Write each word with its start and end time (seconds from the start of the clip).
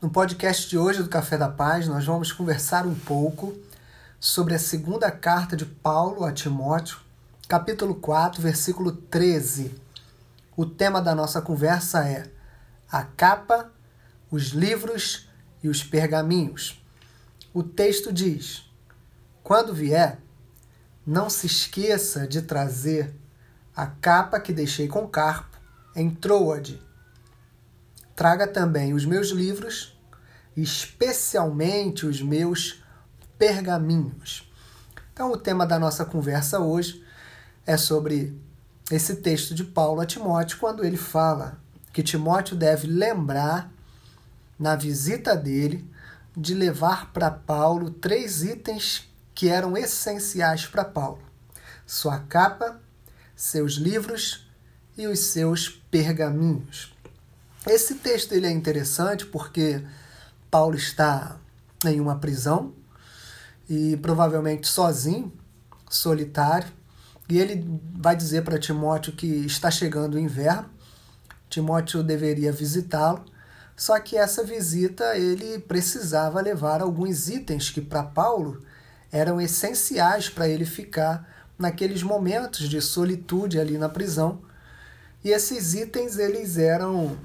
No 0.00 0.08
podcast 0.08 0.66
de 0.66 0.78
hoje 0.78 1.02
do 1.02 1.10
Café 1.10 1.36
da 1.36 1.50
Paz, 1.50 1.86
nós 1.86 2.06
vamos 2.06 2.32
conversar 2.32 2.86
um 2.86 2.94
pouco 2.94 3.54
sobre 4.18 4.54
a 4.54 4.58
segunda 4.58 5.10
carta 5.10 5.54
de 5.54 5.66
Paulo 5.66 6.24
a 6.24 6.32
Timóteo, 6.32 6.98
capítulo 7.46 7.94
4, 7.94 8.40
versículo 8.40 8.92
13. 8.92 9.78
O 10.56 10.64
tema 10.64 11.02
da 11.02 11.14
nossa 11.14 11.42
conversa 11.42 12.08
é 12.08 12.24
a 12.90 13.02
capa, 13.04 13.70
os 14.30 14.52
livros 14.52 15.28
e 15.62 15.68
os 15.68 15.84
pergaminhos. 15.84 16.82
O 17.52 17.62
texto 17.62 18.10
diz: 18.10 18.72
Quando 19.42 19.74
vier, 19.74 20.18
não 21.06 21.28
se 21.28 21.46
esqueça 21.46 22.26
de 22.26 22.40
trazer 22.40 23.14
a 23.76 23.86
capa 23.86 24.40
que 24.40 24.50
deixei 24.54 24.88
com 24.88 25.06
Carpo 25.06 25.58
em 25.94 26.08
Troade 26.08 26.80
Traga 28.20 28.46
também 28.46 28.92
os 28.92 29.06
meus 29.06 29.30
livros, 29.30 29.98
especialmente 30.54 32.04
os 32.04 32.20
meus 32.20 32.84
pergaminhos. 33.38 34.46
Então, 35.10 35.32
o 35.32 35.38
tema 35.38 35.66
da 35.66 35.78
nossa 35.78 36.04
conversa 36.04 36.60
hoje 36.60 37.02
é 37.66 37.78
sobre 37.78 38.38
esse 38.90 39.16
texto 39.16 39.54
de 39.54 39.64
Paulo 39.64 40.02
a 40.02 40.04
Timóteo, 40.04 40.58
quando 40.58 40.84
ele 40.84 40.98
fala 40.98 41.58
que 41.94 42.02
Timóteo 42.02 42.54
deve 42.54 42.86
lembrar, 42.86 43.72
na 44.58 44.76
visita 44.76 45.34
dele, 45.34 45.90
de 46.36 46.52
levar 46.52 47.14
para 47.14 47.30
Paulo 47.30 47.88
três 47.88 48.42
itens 48.42 49.10
que 49.34 49.48
eram 49.48 49.78
essenciais 49.78 50.66
para 50.66 50.84
Paulo: 50.84 51.22
sua 51.86 52.18
capa, 52.18 52.82
seus 53.34 53.76
livros 53.76 54.46
e 54.94 55.06
os 55.06 55.20
seus 55.20 55.70
pergaminhos. 55.90 56.99
Esse 57.66 57.96
texto 57.96 58.32
ele 58.32 58.46
é 58.46 58.50
interessante 58.50 59.26
porque 59.26 59.84
Paulo 60.50 60.76
está 60.76 61.36
em 61.84 62.00
uma 62.00 62.16
prisão 62.16 62.72
e 63.68 63.98
provavelmente 63.98 64.66
sozinho, 64.66 65.32
solitário, 65.88 66.68
e 67.28 67.38
ele 67.38 67.64
vai 67.94 68.16
dizer 68.16 68.42
para 68.42 68.58
Timóteo 68.58 69.12
que 69.12 69.26
está 69.26 69.70
chegando 69.70 70.14
o 70.14 70.18
inverno. 70.18 70.68
Timóteo 71.50 72.02
deveria 72.02 72.50
visitá-lo, 72.50 73.24
só 73.76 73.98
que 74.00 74.16
essa 74.16 74.42
visita 74.42 75.16
ele 75.16 75.58
precisava 75.58 76.40
levar 76.40 76.80
alguns 76.80 77.28
itens 77.28 77.70
que 77.70 77.80
para 77.80 78.02
Paulo 78.02 78.62
eram 79.12 79.40
essenciais 79.40 80.28
para 80.28 80.48
ele 80.48 80.64
ficar 80.64 81.28
naqueles 81.58 82.02
momentos 82.02 82.68
de 82.68 82.80
solitude 82.80 83.60
ali 83.60 83.76
na 83.76 83.88
prisão. 83.88 84.40
E 85.22 85.28
esses 85.30 85.74
itens 85.74 86.18
eles 86.18 86.56
eram 86.56 87.16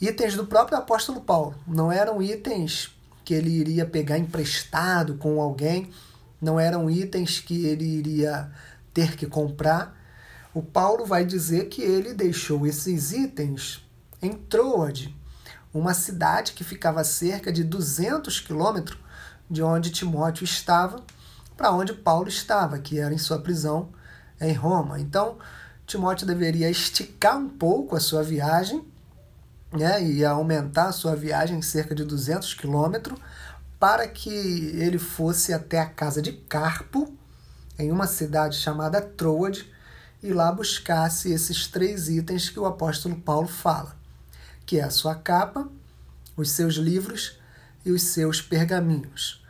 itens 0.00 0.34
do 0.34 0.46
próprio 0.46 0.78
apóstolo 0.78 1.20
Paulo, 1.20 1.54
não 1.66 1.90
eram 1.90 2.22
itens 2.22 2.90
que 3.24 3.32
ele 3.32 3.50
iria 3.50 3.86
pegar 3.86 4.18
emprestado 4.18 5.14
com 5.14 5.40
alguém, 5.40 5.90
não 6.40 6.60
eram 6.60 6.90
itens 6.90 7.40
que 7.40 7.64
ele 7.66 7.84
iria 7.84 8.50
ter 8.92 9.16
que 9.16 9.26
comprar. 9.26 9.98
O 10.52 10.62
Paulo 10.62 11.06
vai 11.06 11.24
dizer 11.24 11.68
que 11.68 11.82
ele 11.82 12.12
deixou 12.12 12.66
esses 12.66 13.12
itens 13.12 13.82
em 14.20 14.32
Troade, 14.32 15.14
uma 15.72 15.94
cidade 15.94 16.52
que 16.52 16.62
ficava 16.62 17.00
a 17.00 17.04
cerca 17.04 17.52
de 17.52 17.64
200 17.64 18.40
quilômetros 18.40 18.98
de 19.50 19.62
onde 19.62 19.90
Timóteo 19.90 20.44
estava, 20.44 21.02
para 21.56 21.72
onde 21.72 21.92
Paulo 21.92 22.28
estava, 22.28 22.78
que 22.78 22.98
era 22.98 23.14
em 23.14 23.18
sua 23.18 23.38
prisão 23.38 23.88
em 24.40 24.52
Roma. 24.52 25.00
Então, 25.00 25.38
Timóteo 25.86 26.26
deveria 26.26 26.70
esticar 26.70 27.38
um 27.38 27.48
pouco 27.48 27.96
a 27.96 28.00
sua 28.00 28.22
viagem 28.22 28.84
né, 29.76 30.02
ia 30.02 30.30
aumentar 30.30 30.86
a 30.88 30.92
sua 30.92 31.16
viagem 31.16 31.58
em 31.58 31.62
cerca 31.62 31.94
de 31.94 32.04
200 32.04 32.54
quilômetros 32.54 33.18
para 33.78 34.06
que 34.08 34.30
ele 34.30 34.98
fosse 34.98 35.52
até 35.52 35.80
a 35.80 35.86
casa 35.86 36.22
de 36.22 36.32
Carpo, 36.32 37.12
em 37.78 37.90
uma 37.90 38.06
cidade 38.06 38.56
chamada 38.56 39.00
Troade, 39.00 39.70
e 40.22 40.32
lá 40.32 40.50
buscasse 40.50 41.32
esses 41.32 41.66
três 41.66 42.08
itens 42.08 42.48
que 42.48 42.58
o 42.58 42.64
apóstolo 42.64 43.16
Paulo 43.16 43.48
fala, 43.48 43.94
que 44.64 44.78
é 44.78 44.84
a 44.84 44.90
sua 44.90 45.14
capa, 45.14 45.68
os 46.36 46.50
seus 46.50 46.76
livros 46.76 47.38
e 47.84 47.90
os 47.90 48.02
seus 48.02 48.40
pergaminhos. 48.40 49.44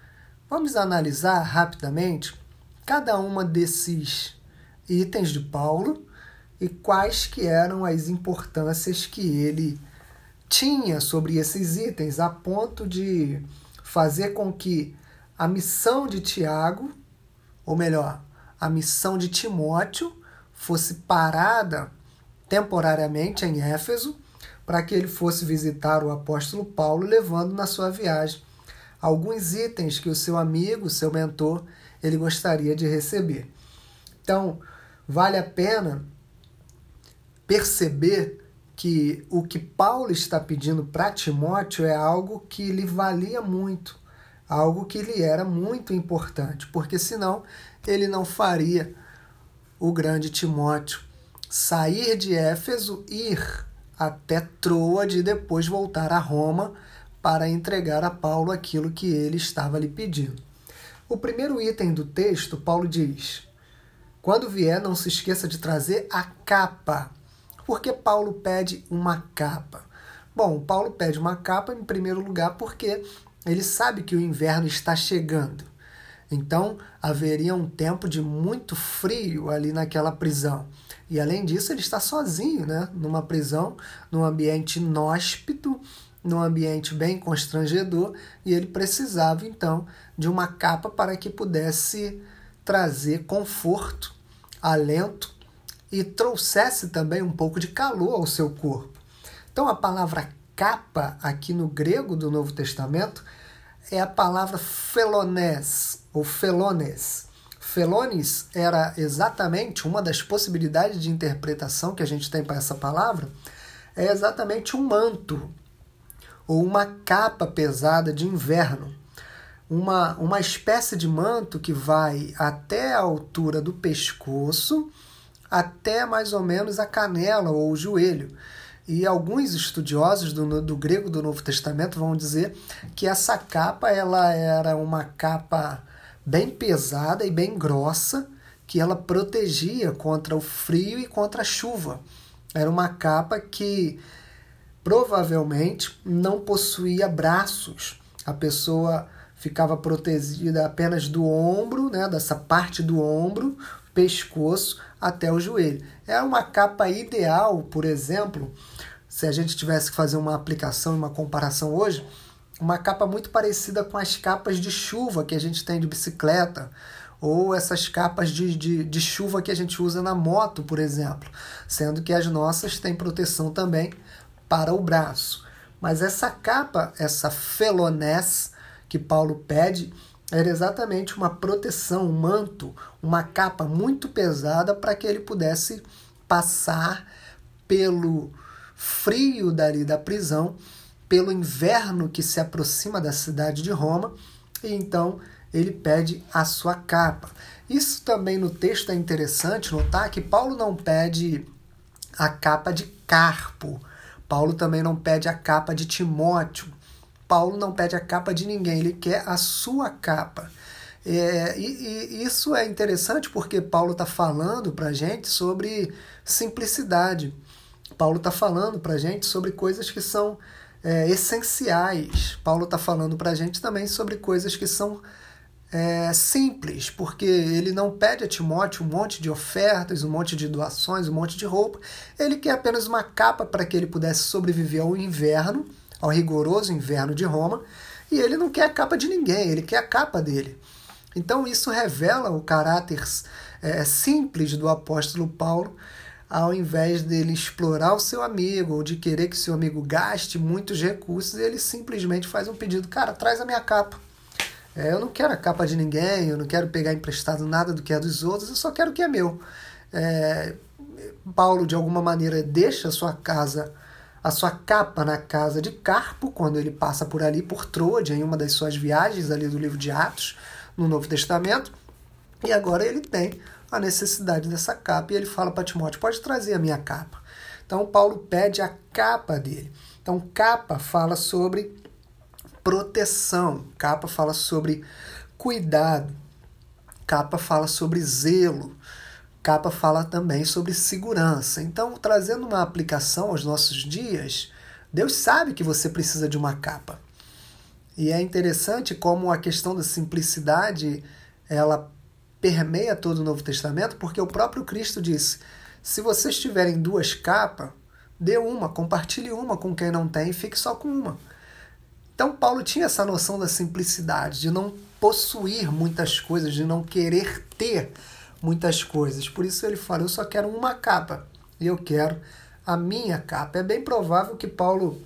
Vamos 0.50 0.74
analisar 0.74 1.40
rapidamente 1.42 2.34
cada 2.84 3.18
uma 3.18 3.44
desses 3.44 4.34
itens 4.88 5.30
de 5.30 5.40
Paulo 5.40 6.04
e 6.60 6.68
quais 6.68 7.26
que 7.26 7.46
eram 7.46 7.84
as 7.84 8.08
importâncias 8.08 9.06
que 9.06 9.20
ele 9.20 9.78
tinha 10.48 11.00
sobre 11.00 11.36
esses 11.36 11.76
itens 11.76 12.20
a 12.20 12.28
ponto 12.28 12.86
de 12.86 13.42
fazer 13.82 14.30
com 14.30 14.52
que 14.52 14.96
a 15.38 15.48
missão 15.48 16.06
de 16.06 16.20
Tiago, 16.20 16.92
ou 17.66 17.76
melhor, 17.76 18.22
a 18.60 18.68
missão 18.70 19.18
de 19.18 19.28
Timóteo, 19.28 20.12
fosse 20.52 20.94
parada 20.94 21.90
temporariamente 22.48 23.44
em 23.44 23.60
Éfeso, 23.60 24.16
para 24.64 24.82
que 24.82 24.94
ele 24.94 25.08
fosse 25.08 25.44
visitar 25.44 26.02
o 26.02 26.10
apóstolo 26.10 26.64
Paulo, 26.64 27.06
levando 27.06 27.52
na 27.52 27.66
sua 27.66 27.90
viagem 27.90 28.42
alguns 29.00 29.52
itens 29.52 29.98
que 29.98 30.08
o 30.08 30.14
seu 30.14 30.36
amigo, 30.38 30.88
seu 30.88 31.12
mentor, 31.12 31.62
ele 32.02 32.16
gostaria 32.16 32.74
de 32.74 32.86
receber. 32.86 33.50
Então, 34.22 34.58
vale 35.06 35.36
a 35.36 35.42
pena 35.42 36.04
perceber 37.46 38.43
que 38.76 39.24
o 39.30 39.42
que 39.42 39.58
Paulo 39.58 40.10
está 40.10 40.40
pedindo 40.40 40.84
para 40.84 41.12
Timóteo 41.12 41.84
é 41.84 41.94
algo 41.94 42.40
que 42.48 42.72
lhe 42.72 42.84
valia 42.84 43.40
muito, 43.40 43.98
algo 44.48 44.84
que 44.84 45.00
lhe 45.00 45.22
era 45.22 45.44
muito 45.44 45.92
importante, 45.92 46.66
porque 46.68 46.98
senão 46.98 47.42
ele 47.86 48.08
não 48.08 48.24
faria 48.24 48.94
o 49.78 49.92
grande 49.92 50.30
Timóteo 50.30 51.00
sair 51.48 52.16
de 52.16 52.34
Éfeso, 52.34 53.04
ir 53.08 53.64
até 53.98 54.40
Troade 54.60 55.18
e 55.18 55.22
depois 55.22 55.68
voltar 55.68 56.12
a 56.12 56.18
Roma 56.18 56.72
para 57.22 57.48
entregar 57.48 58.02
a 58.02 58.10
Paulo 58.10 58.50
aquilo 58.50 58.90
que 58.90 59.06
ele 59.06 59.36
estava 59.36 59.78
lhe 59.78 59.88
pedindo. 59.88 60.42
O 61.08 61.16
primeiro 61.16 61.60
item 61.60 61.94
do 61.94 62.04
texto, 62.04 62.56
Paulo 62.56 62.88
diz: 62.88 63.46
Quando 64.20 64.50
vier, 64.50 64.80
não 64.80 64.96
se 64.96 65.08
esqueça 65.08 65.46
de 65.46 65.58
trazer 65.58 66.08
a 66.10 66.24
capa 66.24 67.10
por 67.66 67.80
que 67.80 67.92
Paulo 67.92 68.34
pede 68.34 68.84
uma 68.90 69.24
capa? 69.34 69.84
Bom, 70.34 70.60
Paulo 70.60 70.90
pede 70.90 71.18
uma 71.18 71.36
capa 71.36 71.72
em 71.72 71.84
primeiro 71.84 72.20
lugar 72.20 72.56
porque 72.56 73.02
ele 73.46 73.62
sabe 73.62 74.02
que 74.02 74.16
o 74.16 74.20
inverno 74.20 74.66
está 74.66 74.96
chegando. 74.96 75.64
Então 76.30 76.78
haveria 77.00 77.54
um 77.54 77.68
tempo 77.68 78.08
de 78.08 78.20
muito 78.20 78.74
frio 78.74 79.50
ali 79.50 79.72
naquela 79.72 80.10
prisão. 80.10 80.66
E 81.08 81.20
além 81.20 81.44
disso, 81.44 81.72
ele 81.72 81.80
está 81.80 82.00
sozinho, 82.00 82.66
né? 82.66 82.88
Numa 82.94 83.22
prisão, 83.22 83.76
num 84.10 84.24
ambiente 84.24 84.78
inóspito, 84.78 85.80
num 86.22 86.42
ambiente 86.42 86.94
bem 86.94 87.18
constrangedor, 87.18 88.14
e 88.44 88.54
ele 88.54 88.66
precisava 88.66 89.46
então 89.46 89.86
de 90.16 90.28
uma 90.28 90.46
capa 90.46 90.88
para 90.88 91.16
que 91.16 91.28
pudesse 91.28 92.22
trazer 92.64 93.24
conforto, 93.24 94.14
alento 94.62 95.33
e 95.94 96.02
trouxesse 96.02 96.88
também 96.88 97.22
um 97.22 97.30
pouco 97.30 97.60
de 97.60 97.68
calor 97.68 98.14
ao 98.14 98.26
seu 98.26 98.50
corpo. 98.50 98.98
Então 99.52 99.68
a 99.68 99.76
palavra 99.76 100.28
capa 100.56 101.16
aqui 101.22 101.54
no 101.54 101.68
grego 101.68 102.16
do 102.16 102.32
Novo 102.32 102.52
Testamento 102.52 103.24
é 103.92 104.00
a 104.00 104.06
palavra 104.06 104.58
felonés 104.58 106.02
ou 106.12 106.24
felones. 106.24 107.28
Felones 107.60 108.48
era 108.52 108.92
exatamente 108.96 109.86
uma 109.86 110.02
das 110.02 110.20
possibilidades 110.20 111.00
de 111.00 111.10
interpretação 111.10 111.94
que 111.94 112.02
a 112.02 112.06
gente 112.06 112.28
tem 112.28 112.42
para 112.42 112.56
essa 112.56 112.74
palavra, 112.74 113.28
é 113.94 114.10
exatamente 114.10 114.76
um 114.76 114.82
manto 114.82 115.48
ou 116.44 116.64
uma 116.64 116.86
capa 117.04 117.46
pesada 117.46 118.12
de 118.12 118.26
inverno. 118.26 118.92
Uma, 119.70 120.16
uma 120.16 120.40
espécie 120.40 120.96
de 120.96 121.06
manto 121.06 121.60
que 121.60 121.72
vai 121.72 122.34
até 122.36 122.94
a 122.94 123.00
altura 123.00 123.62
do 123.62 123.72
pescoço 123.72 124.90
até 125.54 126.04
mais 126.04 126.32
ou 126.32 126.42
menos 126.42 126.80
a 126.80 126.86
canela 126.86 127.52
ou 127.52 127.70
o 127.70 127.76
joelho. 127.76 128.36
E 128.88 129.06
alguns 129.06 129.54
estudiosos 129.54 130.32
do, 130.32 130.60
do 130.60 130.76
grego 130.76 131.08
do 131.08 131.22
Novo 131.22 131.40
Testamento 131.44 131.96
vão 131.96 132.16
dizer 132.16 132.56
que 132.96 133.06
essa 133.06 133.38
capa 133.38 133.88
ela 133.88 134.32
era 134.32 134.76
uma 134.76 135.04
capa 135.04 135.80
bem 136.26 136.50
pesada 136.50 137.24
e 137.24 137.30
bem 137.30 137.56
grossa, 137.56 138.26
que 138.66 138.80
ela 138.80 138.96
protegia 138.96 139.92
contra 139.92 140.34
o 140.34 140.40
frio 140.40 140.98
e 140.98 141.06
contra 141.06 141.42
a 141.42 141.44
chuva. 141.44 142.00
Era 142.52 142.68
uma 142.68 142.88
capa 142.88 143.38
que 143.38 144.00
provavelmente 144.82 146.00
não 146.04 146.40
possuía 146.40 147.06
braços. 147.06 148.00
A 148.26 148.32
pessoa 148.32 149.06
ficava 149.36 149.76
protegida 149.76 150.66
apenas 150.66 151.06
do 151.06 151.24
ombro, 151.24 151.90
né, 151.90 152.08
dessa 152.08 152.34
parte 152.34 152.82
do 152.82 153.00
ombro, 153.00 153.56
pescoço 153.94 154.80
até 155.00 155.32
o 155.32 155.40
joelho. 155.40 155.84
É 156.06 156.20
uma 156.20 156.42
capa 156.42 156.88
ideal, 156.88 157.62
por 157.62 157.84
exemplo, 157.84 158.52
se 159.08 159.26
a 159.26 159.32
gente 159.32 159.56
tivesse 159.56 159.90
que 159.90 159.96
fazer 159.96 160.16
uma 160.16 160.34
aplicação, 160.34 160.96
uma 160.96 161.08
comparação 161.08 161.72
hoje, 161.72 162.04
uma 162.60 162.78
capa 162.78 163.06
muito 163.06 163.30
parecida 163.30 163.84
com 163.84 163.96
as 163.96 164.16
capas 164.16 164.58
de 164.58 164.70
chuva 164.70 165.24
que 165.24 165.34
a 165.34 165.40
gente 165.40 165.64
tem 165.64 165.80
de 165.80 165.86
bicicleta, 165.86 166.70
ou 167.20 167.54
essas 167.54 167.88
capas 167.88 168.30
de, 168.30 168.54
de, 168.54 168.84
de 168.84 169.00
chuva 169.00 169.40
que 169.40 169.50
a 169.50 169.56
gente 169.56 169.80
usa 169.80 170.02
na 170.02 170.14
moto, 170.14 170.62
por 170.62 170.78
exemplo, 170.78 171.30
sendo 171.66 172.02
que 172.02 172.12
as 172.12 172.26
nossas 172.26 172.78
têm 172.78 172.94
proteção 172.94 173.50
também 173.50 173.92
para 174.48 174.74
o 174.74 174.80
braço. 174.80 175.46
Mas 175.80 176.02
essa 176.02 176.30
capa, 176.30 176.92
essa 176.98 177.30
felonés 177.30 178.52
que 178.88 178.98
Paulo 178.98 179.44
pede, 179.46 179.92
era 180.32 180.48
exatamente 180.48 181.16
uma 181.16 181.30
proteção, 181.30 182.08
um 182.08 182.12
manto, 182.12 182.74
uma 183.02 183.22
capa 183.22 183.64
muito 183.64 184.08
pesada 184.08 184.74
para 184.74 184.94
que 184.94 185.06
ele 185.06 185.20
pudesse 185.20 185.82
passar 186.26 187.06
pelo 187.68 188.32
frio 188.74 189.52
dali 189.52 189.84
da 189.84 189.98
prisão, 189.98 190.56
pelo 191.08 191.30
inverno 191.30 192.08
que 192.08 192.22
se 192.22 192.40
aproxima 192.40 193.00
da 193.00 193.12
cidade 193.12 193.62
de 193.62 193.70
Roma, 193.70 194.14
e 194.62 194.72
então 194.72 195.20
ele 195.52 195.70
pede 195.70 196.24
a 196.32 196.44
sua 196.44 196.74
capa. 196.74 197.30
Isso 197.68 198.02
também 198.02 198.36
no 198.36 198.50
texto 198.50 198.90
é 198.90 198.94
interessante 198.94 199.72
notar 199.72 200.10
que 200.10 200.20
Paulo 200.20 200.56
não 200.56 200.74
pede 200.74 201.46
a 202.18 202.28
capa 202.28 202.72
de 202.72 202.86
Carpo, 203.06 203.80
Paulo 204.28 204.54
também 204.54 204.82
não 204.82 204.96
pede 204.96 205.28
a 205.28 205.34
capa 205.34 205.74
de 205.74 205.86
Timóteo, 205.86 206.66
Paulo 207.26 207.56
não 207.56 207.72
pede 207.72 207.96
a 207.96 208.00
capa 208.00 208.32
de 208.32 208.46
ninguém, 208.46 208.80
ele 208.80 208.92
quer 208.92 209.22
a 209.26 209.36
sua 209.36 209.90
capa. 209.90 210.50
É, 211.06 211.58
e, 211.58 211.66
e, 211.66 212.24
isso 212.24 212.54
é 212.54 212.66
interessante 212.66 213.28
porque 213.28 213.60
Paulo 213.60 213.92
está 213.92 214.06
falando 214.06 214.72
para 214.72 214.88
a 214.88 214.92
gente 214.92 215.28
sobre 215.28 215.92
simplicidade. 216.24 217.34
Paulo 217.98 218.16
está 218.16 218.30
falando 218.30 218.80
para 218.80 218.94
a 218.94 218.98
gente 218.98 219.26
sobre 219.26 219.52
coisas 219.52 219.90
que 219.90 220.00
são 220.00 220.38
é, 220.82 221.08
essenciais. 221.08 222.38
Paulo 222.42 222.64
está 222.64 222.78
falando 222.78 223.16
para 223.16 223.30
a 223.30 223.34
gente 223.34 223.60
também 223.60 223.86
sobre 223.86 224.16
coisas 224.16 224.56
que 224.56 224.66
são 224.66 225.00
é, 225.72 226.12
simples, 226.12 226.88
porque 226.88 227.24
ele 227.24 227.72
não 227.72 227.90
pede 227.90 228.22
a 228.22 228.28
Timóteo 228.28 228.84
um 228.84 228.88
monte 228.88 229.20
de 229.20 229.28
ofertas, 229.28 230.04
um 230.04 230.10
monte 230.10 230.36
de 230.36 230.46
doações, 230.46 231.08
um 231.08 231.12
monte 231.12 231.36
de 231.36 231.44
roupa. 231.44 231.80
Ele 232.18 232.36
quer 232.36 232.52
apenas 232.52 232.86
uma 232.86 233.02
capa 233.02 233.44
para 233.44 233.66
que 233.66 233.76
ele 233.76 233.86
pudesse 233.86 234.22
sobreviver 234.22 234.82
ao 234.82 234.96
inverno, 234.96 235.66
ao 236.04 236.10
rigoroso 236.10 236.70
inverno 236.70 237.14
de 237.14 237.24
Roma. 237.24 237.62
E 238.12 238.20
ele 238.20 238.36
não 238.36 238.50
quer 238.50 238.64
a 238.64 238.68
capa 238.68 238.94
de 238.94 239.08
ninguém, 239.08 239.48
ele 239.48 239.62
quer 239.62 239.78
a 239.78 239.86
capa 239.86 240.20
dele. 240.20 240.60
Então 241.16 241.46
isso 241.46 241.70
revela 241.70 242.30
o 242.30 242.42
caráter 242.42 243.02
é, 243.62 243.82
simples 243.84 244.54
do 244.54 244.68
apóstolo 244.68 245.26
Paulo, 245.26 245.74
ao 246.28 246.52
invés 246.52 247.02
dele 247.02 247.32
explorar 247.32 247.94
o 247.94 248.00
seu 248.00 248.22
amigo 248.22 248.74
ou 248.74 248.82
de 248.82 248.96
querer 248.96 249.28
que 249.28 249.36
seu 249.36 249.54
amigo 249.54 249.80
gaste 249.80 250.38
muitos 250.38 250.82
recursos, 250.82 251.38
ele 251.40 251.58
simplesmente 251.58 252.28
faz 252.28 252.48
um 252.48 252.54
pedido: 252.54 252.86
cara, 252.86 253.14
traz 253.14 253.40
a 253.40 253.46
minha 253.46 253.60
capa. 253.60 253.98
É, 254.76 254.92
eu 254.92 255.00
não 255.00 255.08
quero 255.08 255.32
a 255.32 255.36
capa 255.36 255.66
de 255.66 255.74
ninguém, 255.74 256.28
eu 256.28 256.36
não 256.36 256.46
quero 256.46 256.68
pegar 256.68 256.92
emprestado 256.92 257.46
nada 257.46 257.72
do 257.72 257.82
que 257.82 257.94
é 257.94 257.98
dos 257.98 258.22
outros, 258.22 258.50
eu 258.50 258.56
só 258.56 258.70
quero 258.70 258.90
o 258.90 258.94
que 258.94 259.02
é 259.02 259.08
meu. 259.08 259.40
É, 259.90 260.54
Paulo, 261.34 261.66
de 261.66 261.74
alguma 261.74 262.02
maneira, 262.02 262.42
deixa 262.42 262.90
sua 262.90 263.14
casa, 263.14 263.72
a 264.24 264.30
sua 264.30 264.50
capa 264.50 265.04
na 265.04 265.18
casa 265.18 265.60
de 265.60 265.70
Carpo, 265.70 266.30
quando 266.30 266.58
ele 266.58 266.70
passa 266.70 267.04
por 267.04 267.22
ali, 267.22 267.42
por 267.42 267.66
Troade, 267.66 268.14
em 268.14 268.22
uma 268.22 268.38
das 268.38 268.52
suas 268.52 268.74
viagens 268.74 269.30
ali 269.30 269.46
do 269.46 269.58
livro 269.58 269.76
de 269.76 269.90
Atos, 269.90 270.38
no 270.74 270.88
Novo 270.88 271.06
Testamento, 271.06 271.70
e 272.42 272.50
agora 272.50 272.86
ele 272.86 273.02
tem 273.02 273.38
a 273.70 273.78
necessidade 273.78 274.48
dessa 274.48 274.74
capa 274.74 275.12
e 275.12 275.16
ele 275.16 275.26
fala 275.26 275.50
para 275.50 275.62
Timóteo: 275.62 276.00
pode 276.00 276.20
trazer 276.22 276.54
a 276.54 276.58
minha 276.58 276.78
capa. 276.78 277.22
Então 277.66 277.84
Paulo 277.84 278.16
pede 278.16 278.62
a 278.62 278.72
capa 278.94 279.38
dele. 279.38 279.70
Então 280.00 280.18
capa 280.32 280.78
fala 280.78 281.16
sobre 281.16 281.76
proteção, 282.62 283.66
capa 283.76 284.08
fala 284.08 284.32
sobre 284.32 284.82
cuidado, 285.36 286.14
capa 287.06 287.36
fala 287.36 287.66
sobre 287.66 288.00
zelo, 288.00 288.74
capa 289.44 289.70
fala 289.70 290.02
também 290.04 290.42
sobre 290.42 290.72
segurança. 290.72 291.62
Então, 291.62 291.92
trazendo 291.98 292.46
uma 292.46 292.62
aplicação 292.62 293.28
aos 293.28 293.44
nossos 293.44 293.76
dias, 293.76 294.50
Deus 294.90 295.12
sabe 295.12 295.52
que 295.52 295.62
você 295.62 295.90
precisa 295.90 296.26
de 296.26 296.38
uma 296.38 296.56
capa. 296.56 296.98
E 297.94 298.10
é 298.10 298.20
interessante 298.22 298.94
como 298.94 299.30
a 299.30 299.36
questão 299.36 299.76
da 299.76 299.82
simplicidade 299.82 301.04
ela 301.46 301.92
permeia 302.40 302.96
todo 302.96 303.18
o 303.18 303.24
Novo 303.24 303.42
Testamento, 303.42 303.96
porque 303.96 304.18
o 304.18 304.26
próprio 304.26 304.64
Cristo 304.64 305.02
disse: 305.02 305.40
se 305.82 306.00
vocês 306.00 306.38
tiverem 306.38 306.80
duas 306.80 307.12
capas, 307.12 307.68
dê 308.18 308.38
uma, 308.38 308.70
compartilhe 308.70 309.30
uma 309.30 309.58
com 309.58 309.76
quem 309.76 309.90
não 309.90 310.08
tem 310.08 310.30
e 310.30 310.32
fique 310.32 310.58
só 310.58 310.74
com 310.74 310.88
uma. 310.88 311.18
Então, 312.14 312.34
Paulo 312.34 312.62
tinha 312.62 312.86
essa 312.86 313.04
noção 313.04 313.38
da 313.38 313.48
simplicidade, 313.48 314.40
de 314.40 314.50
não 314.50 314.72
possuir 314.98 315.70
muitas 315.70 316.18
coisas, 316.18 316.54
de 316.54 316.64
não 316.64 316.82
querer 316.82 317.44
ter 317.58 317.92
muitas 318.42 318.82
coisas. 318.82 319.28
Por 319.28 319.44
isso 319.44 319.64
ele 319.66 319.76
fala: 319.76 320.02
eu 320.02 320.08
só 320.08 320.24
quero 320.24 320.48
uma 320.48 320.74
capa 320.74 321.26
e 321.60 321.66
eu 321.66 321.76
quero 321.76 322.20
a 322.66 322.76
minha 322.76 323.18
capa. 323.18 323.58
É 323.58 323.62
bem 323.62 323.82
provável 323.82 324.36
que 324.36 324.46
Paulo, 324.46 325.00